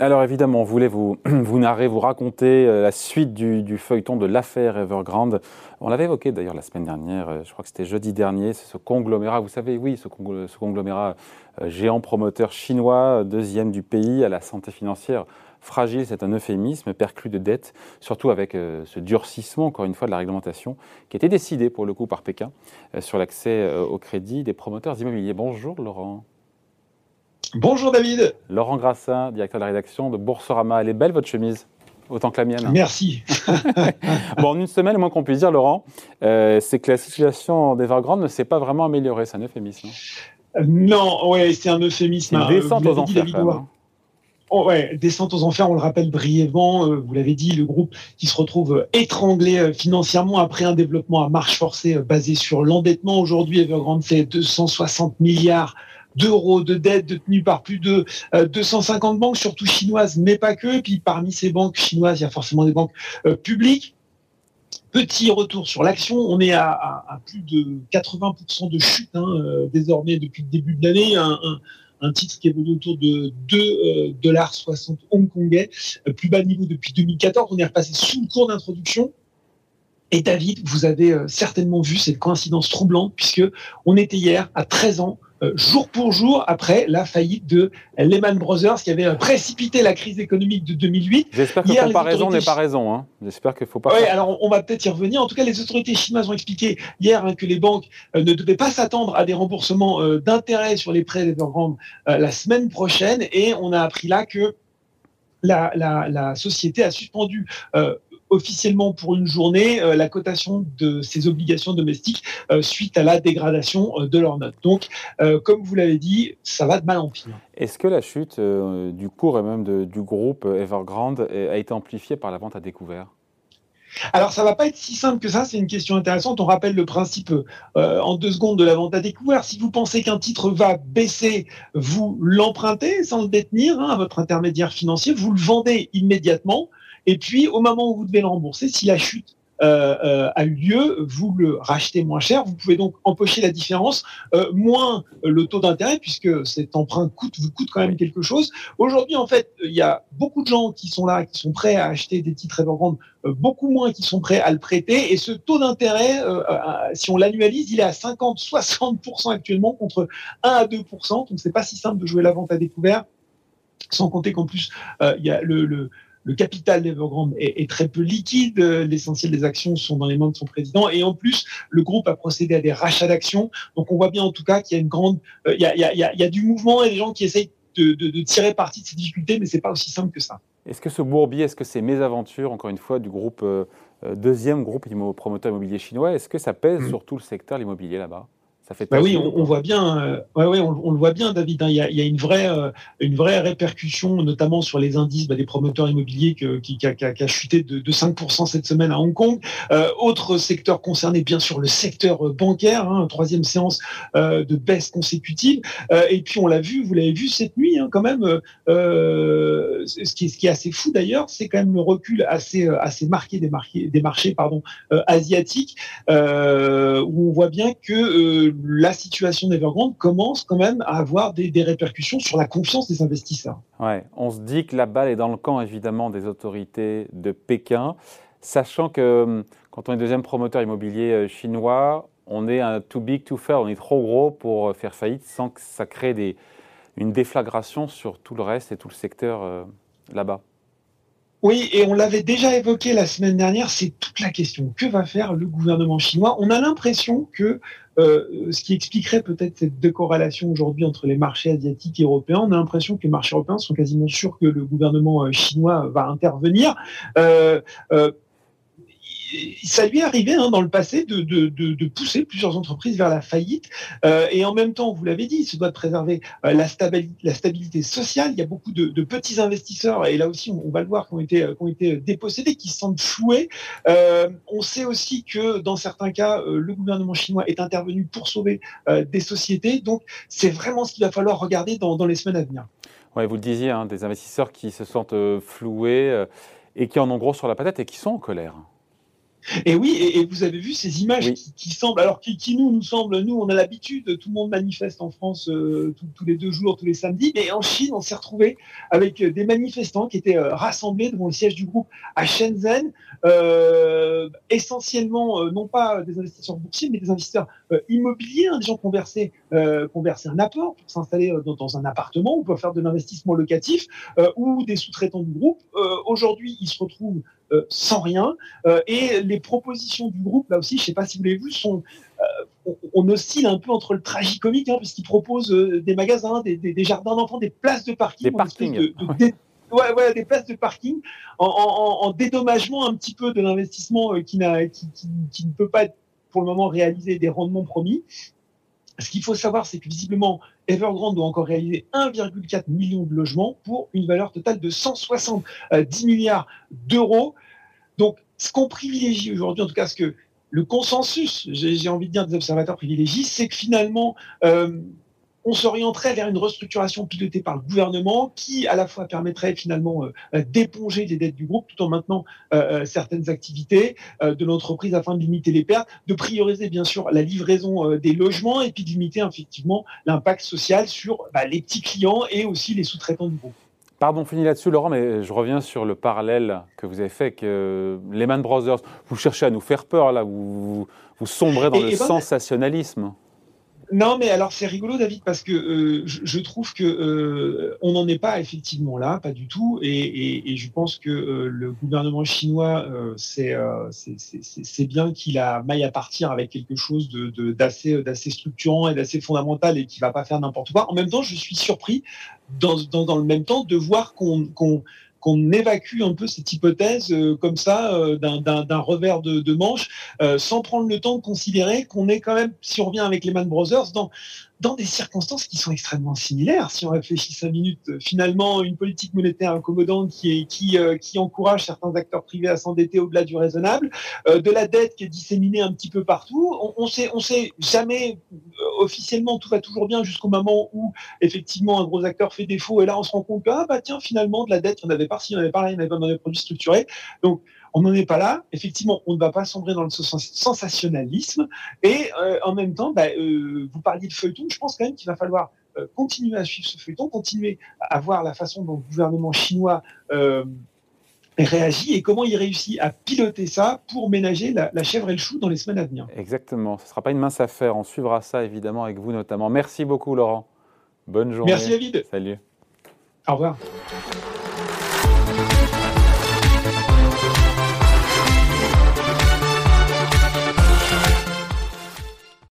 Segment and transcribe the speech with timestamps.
[0.00, 4.26] Alors évidemment, on voulait vous, vous narrer, vous raconter euh, la suite du, feuilleton de
[4.26, 5.40] l'affaire Evergrande.
[5.80, 8.76] On l'avait évoqué d'ailleurs la semaine dernière, euh, je crois que c'était jeudi dernier, ce
[8.76, 11.14] conglomérat, vous savez, oui, ce, conglomérat
[11.60, 15.26] euh, géant promoteur chinois, deuxième du pays, à la santé financière
[15.60, 20.10] fragile, c'est un euphémisme, perclus de dettes, surtout avec ce durcissement, encore une fois, de
[20.10, 20.76] la réglementation,
[21.08, 22.52] qui a été décidé pour le coup par Pékin
[22.98, 25.32] sur l'accès au crédit des promoteurs immobiliers.
[25.32, 26.24] Bonjour Laurent.
[27.56, 28.34] Bonjour David.
[28.50, 30.80] Laurent Grassin, directeur de la rédaction de Boursorama.
[30.80, 31.68] Elle est belle votre chemise
[32.10, 32.68] Autant que la mienne.
[32.72, 33.22] Merci.
[34.38, 35.84] bon, en une semaine, le moins qu'on puisse dire, Laurent,
[36.22, 39.24] euh, c'est que la situation d'Evergrande ne s'est pas vraiment améliorée.
[39.24, 39.88] C'est un euphémisme.
[40.56, 42.36] Euh, non, ouais, c'est un euphémisme.
[42.36, 42.48] Une hein.
[42.48, 43.24] descente aux enfers.
[43.34, 43.66] Hein.
[44.50, 47.94] Oh, ouais, descente aux enfers, on le rappelle brièvement, euh, vous l'avez dit, le groupe
[48.18, 53.18] qui se retrouve étranglé financièrement après un développement à marche forcée basé sur l'endettement.
[53.18, 55.74] Aujourd'hui, Evergrande fait 260 milliards
[56.16, 60.80] d'euros de dettes détenues par plus de 250 euh, banques, surtout chinoises, mais pas que.
[60.80, 62.92] Puis parmi ces banques chinoises, il y a forcément des banques
[63.26, 63.94] euh, publiques.
[64.92, 70.18] Petit retour sur l'action, on est à, plus de 80% de chute hein, euh, désormais
[70.18, 71.16] depuis le début de l'année.
[71.16, 74.52] Un, titre qui évolue autour de 2,60 dollars
[75.10, 75.70] hongkongais,
[76.16, 77.48] plus bas niveau depuis 2014.
[77.50, 79.10] On est repassé sous le cours d'introduction.
[80.10, 83.42] Et David, vous avez certainement vu cette coïncidence troublante puisque
[83.86, 85.18] on était hier à 13 ans
[85.54, 90.64] jour pour jour après la faillite de Lehman Brothers qui avait précipité la crise économique
[90.64, 91.28] de 2008.
[91.32, 92.94] J'espère que la comparaison n'est pas raison.
[92.94, 93.06] Hein.
[93.22, 93.94] J'espère qu'il faut pas.
[93.94, 95.22] Oui, alors on va peut-être y revenir.
[95.22, 98.32] En tout cas, les autorités chinoises ont expliqué hier hein, que les banques euh, ne
[98.32, 101.76] devaient pas s'attendre à des remboursements euh, d'intérêts sur les prêts d'Evergrande
[102.06, 103.26] la semaine prochaine.
[103.32, 104.54] Et on a appris là que
[105.42, 107.46] la, la, société a suspendu
[108.34, 113.20] officiellement pour une journée euh, la cotation de ces obligations domestiques euh, suite à la
[113.20, 114.56] dégradation euh, de leurs notes.
[114.62, 114.88] Donc,
[115.44, 117.38] comme vous l'avez dit, ça va de mal en pire.
[117.56, 122.30] Est-ce que la chute du cours et même du groupe Evergrande a été amplifiée par
[122.30, 123.06] la vente à découvert?
[124.12, 125.44] Alors, ça va pas être si simple que ça.
[125.44, 126.40] C'est une question intéressante.
[126.40, 127.32] On rappelle le principe
[127.74, 129.44] en deux secondes de la vente à découvert.
[129.44, 134.18] Si vous pensez qu'un titre va baisser, vous l'empruntez sans le détenir hein, à votre
[134.18, 135.14] intermédiaire financier.
[135.14, 136.68] Vous le vendez immédiatement.
[137.06, 140.44] Et puis, au moment où vous devez le rembourser, si la chute euh, euh, a
[140.44, 142.44] eu lieu, vous le rachetez moins cher.
[142.44, 144.02] Vous pouvez donc empocher la différence,
[144.34, 148.50] euh, moins le taux d'intérêt, puisque cet emprunt coûte, vous coûte quand même quelque chose.
[148.78, 151.76] Aujourd'hui, en fait, il y a beaucoup de gens qui sont là, qui sont prêts
[151.76, 155.12] à acheter des titres Evergrande, beaucoup moins qui sont prêts à le prêter.
[155.12, 156.20] Et ce taux d'intérêt,
[156.94, 160.08] si on l'annualise, il est à 50-60% actuellement contre
[160.42, 161.28] 1 à 2%.
[161.28, 163.04] Donc, c'est pas si simple de jouer la vente à découvert
[163.90, 164.70] sans compter qu'en plus,
[165.00, 165.90] il y a le, le,
[166.24, 168.58] le capital d'Evergrande est, très peu liquide.
[168.58, 170.88] L'essentiel des actions sont dans les mains de son président.
[170.88, 173.50] Et en plus, le groupe a procédé à des rachats d'actions.
[173.76, 176.22] Donc, on voit bien en tout cas qu'il y a une grande, euh, il, y
[176.22, 179.46] a, du mouvement et des gens qui essayent de, tirer parti de ces difficultés, mais
[179.46, 180.40] c'est pas aussi simple que ça.
[180.66, 183.64] Est-ce que ce bourbier, est-ce que ces mésaventures, encore une fois, du groupe euh,
[184.04, 186.88] euh, deuxième groupe promoteur immobilier chinois, est-ce que ça pèse mmh.
[186.88, 188.26] sur tout le secteur l'immobilier là-bas?
[188.90, 191.62] Bah oui, on, voit bien, euh, ouais, ouais, on, le voit bien, David.
[191.62, 191.68] Hein.
[191.68, 194.96] il, y a, il, y a, une vraie, euh, une vraie répercussion, notamment sur les
[194.96, 198.46] indices bah, des promoteurs immobiliers que, qui, qui, a, qui, a, chuté de, de 5%
[198.46, 199.38] cette semaine à Hong Kong.
[199.70, 202.88] Euh, autre secteur concerné, bien sûr, le secteur bancaire.
[202.88, 203.80] Hein, troisième séance
[204.16, 205.60] euh, de baisse consécutive.
[206.10, 208.40] et puis on l'a vu, vous l'avez vu cette nuit, hein, quand même.
[208.66, 212.66] ce, qui est, ce qui est assez fou d'ailleurs, c'est quand même le recul assez,
[212.66, 214.62] assez marqué des, marqués, des marchés, pardon,
[215.06, 215.76] asiatiques,
[216.08, 216.12] où
[217.28, 222.36] on voit bien que la situation d'Evergrande commence quand même à avoir des, répercussions sur
[222.36, 223.60] la confiance des investisseurs.
[223.80, 227.32] Ouais, on se dit que la balle est dans le camp évidemment des autorités de
[227.32, 227.96] Pékin,
[228.40, 233.00] sachant que hum, quand on est deuxième promoteur immobilier euh, chinois, on est un too
[233.00, 236.36] big to fail, on est trop gros pour euh, faire faillite sans que ça crée
[236.96, 239.64] une déflagration sur tout le reste et tout le secteur euh,
[240.12, 240.40] là-bas.
[241.44, 244.72] Oui, et on l'avait déjà évoqué la semaine dernière, c'est toute la question.
[244.78, 246.36] Que va faire le gouvernement chinois?
[246.40, 247.60] On a l'impression que
[247.98, 252.50] euh, ce qui expliquerait peut-être cette décorrélation aujourd'hui entre les marchés asiatiques et européens, on
[252.50, 256.06] a l'impression que les marchés européens sont quasiment sûrs que le gouvernement euh, chinois va
[256.06, 256.76] intervenir.
[257.18, 257.60] Euh,
[259.64, 263.68] ça lui est arrivé hein, dans le passé de, pousser plusieurs entreprises vers la faillite.
[264.04, 266.68] Euh, et en même temps, vous l'avez dit, il se doit de préserver euh, la,
[266.68, 268.32] stabilité, sociale.
[268.32, 271.14] Il y a beaucoup de, petits investisseurs, et là aussi, on, va le voir, qui
[271.14, 273.48] ont été, qui ont été dépossédés, qui se sentent floués.
[273.88, 278.60] Euh, on sait aussi que dans certains cas, le gouvernement chinois est intervenu pour sauver
[278.88, 279.80] des sociétés.
[279.80, 282.66] Donc, c'est vraiment ce qu'il va falloir regarder dans, dans les semaines à venir.
[283.14, 286.24] Ouais, vous le disiez, hein, des investisseurs qui se sentent floués
[286.76, 288.54] et qui en ont gros sur la patate et qui sont en colère.
[289.66, 293.20] Et oui, et, vous avez vu ces images qui, semblent, alors qui, nous, nous semblent,
[293.20, 296.76] nous, on a l'habitude, tout le monde manifeste en France euh, tous les deux jours,
[296.76, 298.56] tous les samedis, mais en Chine, on s'est retrouvé
[298.90, 302.92] avec euh, des manifestants qui étaient euh, rassemblés devant le siège du groupe à Shenzhen,
[304.50, 307.46] essentiellement, non pas des investisseurs boursiers, mais des investisseurs
[307.88, 312.36] immobiliers, hein, des gens qui ont, versé, un apport pour s'installer dans, dans, un appartement
[312.36, 313.86] ou pour faire de l'investissement locatif,
[314.36, 315.62] ou des sous-traitants du groupe.
[316.06, 317.22] Aujourd'hui, ils se retrouvent
[317.68, 318.36] sans rien.
[318.66, 321.38] Euh, et les propositions du groupe, là aussi, je ne sais pas si vous l'avez
[321.38, 321.82] vu, sont
[322.20, 327.16] euh, on, oscille un peu entre le tragicomique, hein, puisqu'ils proposent des magasins, des, jardins
[327.16, 328.30] d'enfants, des places de parking,
[329.18, 329.34] des
[329.70, 331.00] ouais, des places de parking
[331.38, 334.38] en, dédommagement un petit peu de l'investissement qui,
[334.72, 334.88] qui,
[335.30, 335.96] qui, ne peut pas être
[336.30, 338.02] pour le moment réalisé des rendements promis.
[338.98, 343.58] Ce qu'il faut savoir, c'est que visiblement, Evergrande doit encore réaliser 1,4 million de logements
[343.64, 347.34] pour une valeur totale de 170 milliards d'euros.
[347.98, 350.14] Donc, ce qu'on privilégie aujourd'hui, en tout cas, ce que
[350.50, 354.14] le consensus, j'ai envie de dire des observateurs privilégiés, c'est que finalement,
[354.44, 354.78] euh,
[355.44, 360.04] on s'orienterait vers une restructuration pilotée par le gouvernement qui, à la fois, permettrait finalement
[360.04, 364.94] euh, d'éponger les dettes du groupe tout en maintenant euh, euh, certaines activités de l'entreprise
[364.94, 368.84] afin de limiter les pertes, de prioriser bien sûr la livraison des logements et puis
[368.84, 373.36] de limiter effectivement l'impact social sur bah, les petits clients et aussi les sous-traitants du
[373.36, 373.54] groupe.
[373.98, 377.42] Pardon, fini là-dessus, Laurent, mais je reviens sur le parallèle que vous avez fait avec
[377.42, 378.78] Lehman Brothers.
[379.08, 380.86] Vous cherchez à nous faire peur, là, vous,
[381.18, 383.12] vous sombrez dans le ben, sensationnalisme.
[383.92, 388.08] Non, mais alors c'est rigolo, David, parce que euh, je, trouve que euh, on n'en
[388.08, 392.86] est pas effectivement là, pas du tout, et, je pense que euh, le gouvernement chinois,
[393.16, 393.54] c'est
[393.90, 399.20] c'est bien qu'il a maille à partir avec quelque chose de d'assez structurant et d'assez
[399.20, 400.90] fondamental et qui va pas faire n'importe quoi.
[400.90, 402.02] En même temps, je suis surpris
[402.60, 404.48] dans, dans, le même temps de voir qu'on
[405.52, 409.88] évacue un peu cette hypothèse euh, comme ça euh, d'un revers de, manche,
[410.22, 413.24] euh, sans prendre le temps de considérer qu'on est quand même, si on revient avec
[413.24, 414.10] les Man Brothers, dans,
[414.60, 416.70] dans des circonstances qui sont extrêmement similaires.
[416.70, 421.94] Si on réfléchit cinq minutes, finalement, une politique monétaire accommodante qui, est, qui, encourage certains
[421.96, 423.90] acteurs privés à s'endetter au-delà du raisonnable,
[424.26, 426.56] de la dette qui est disséminée un petit peu partout.
[426.76, 428.18] On, sait, on sait jamais
[428.78, 432.86] officiellement tout va toujours bien jusqu'au moment où effectivement un gros acteur fait défaut et
[432.86, 434.92] là on se rend compte que ah bah tiens finalement de la dette il n'y
[434.92, 436.06] en avait pas, si il n'y en avait pas, il n'y en avait pas dans
[436.06, 436.86] les produits structurés.
[437.22, 437.42] Donc
[437.74, 438.44] on n'en est pas là.
[438.52, 441.48] Effectivement, on ne va pas sombrer dans le sensationnalisme.
[441.82, 444.44] Et euh, en même temps, bah, euh, vous parliez de feuilleton.
[444.48, 447.98] Je pense quand même qu'il va falloir euh, continuer à suivre ce feuilleton, continuer à
[447.98, 449.82] voir la façon dont le gouvernement chinois
[451.38, 455.18] réagit et comment il réussit à piloter ça pour ménager la, la, chèvre et le
[455.18, 456.06] chou dans les semaines à venir.
[456.16, 456.78] Exactement.
[456.78, 457.76] Ce ne sera pas une mince affaire.
[457.76, 459.50] On suivra ça évidemment avec vous notamment.
[459.50, 460.46] Merci beaucoup, Laurent.
[461.06, 461.52] Bonne journée.
[461.52, 462.04] Merci, David.
[462.10, 462.38] Salut.
[463.26, 463.56] Au revoir.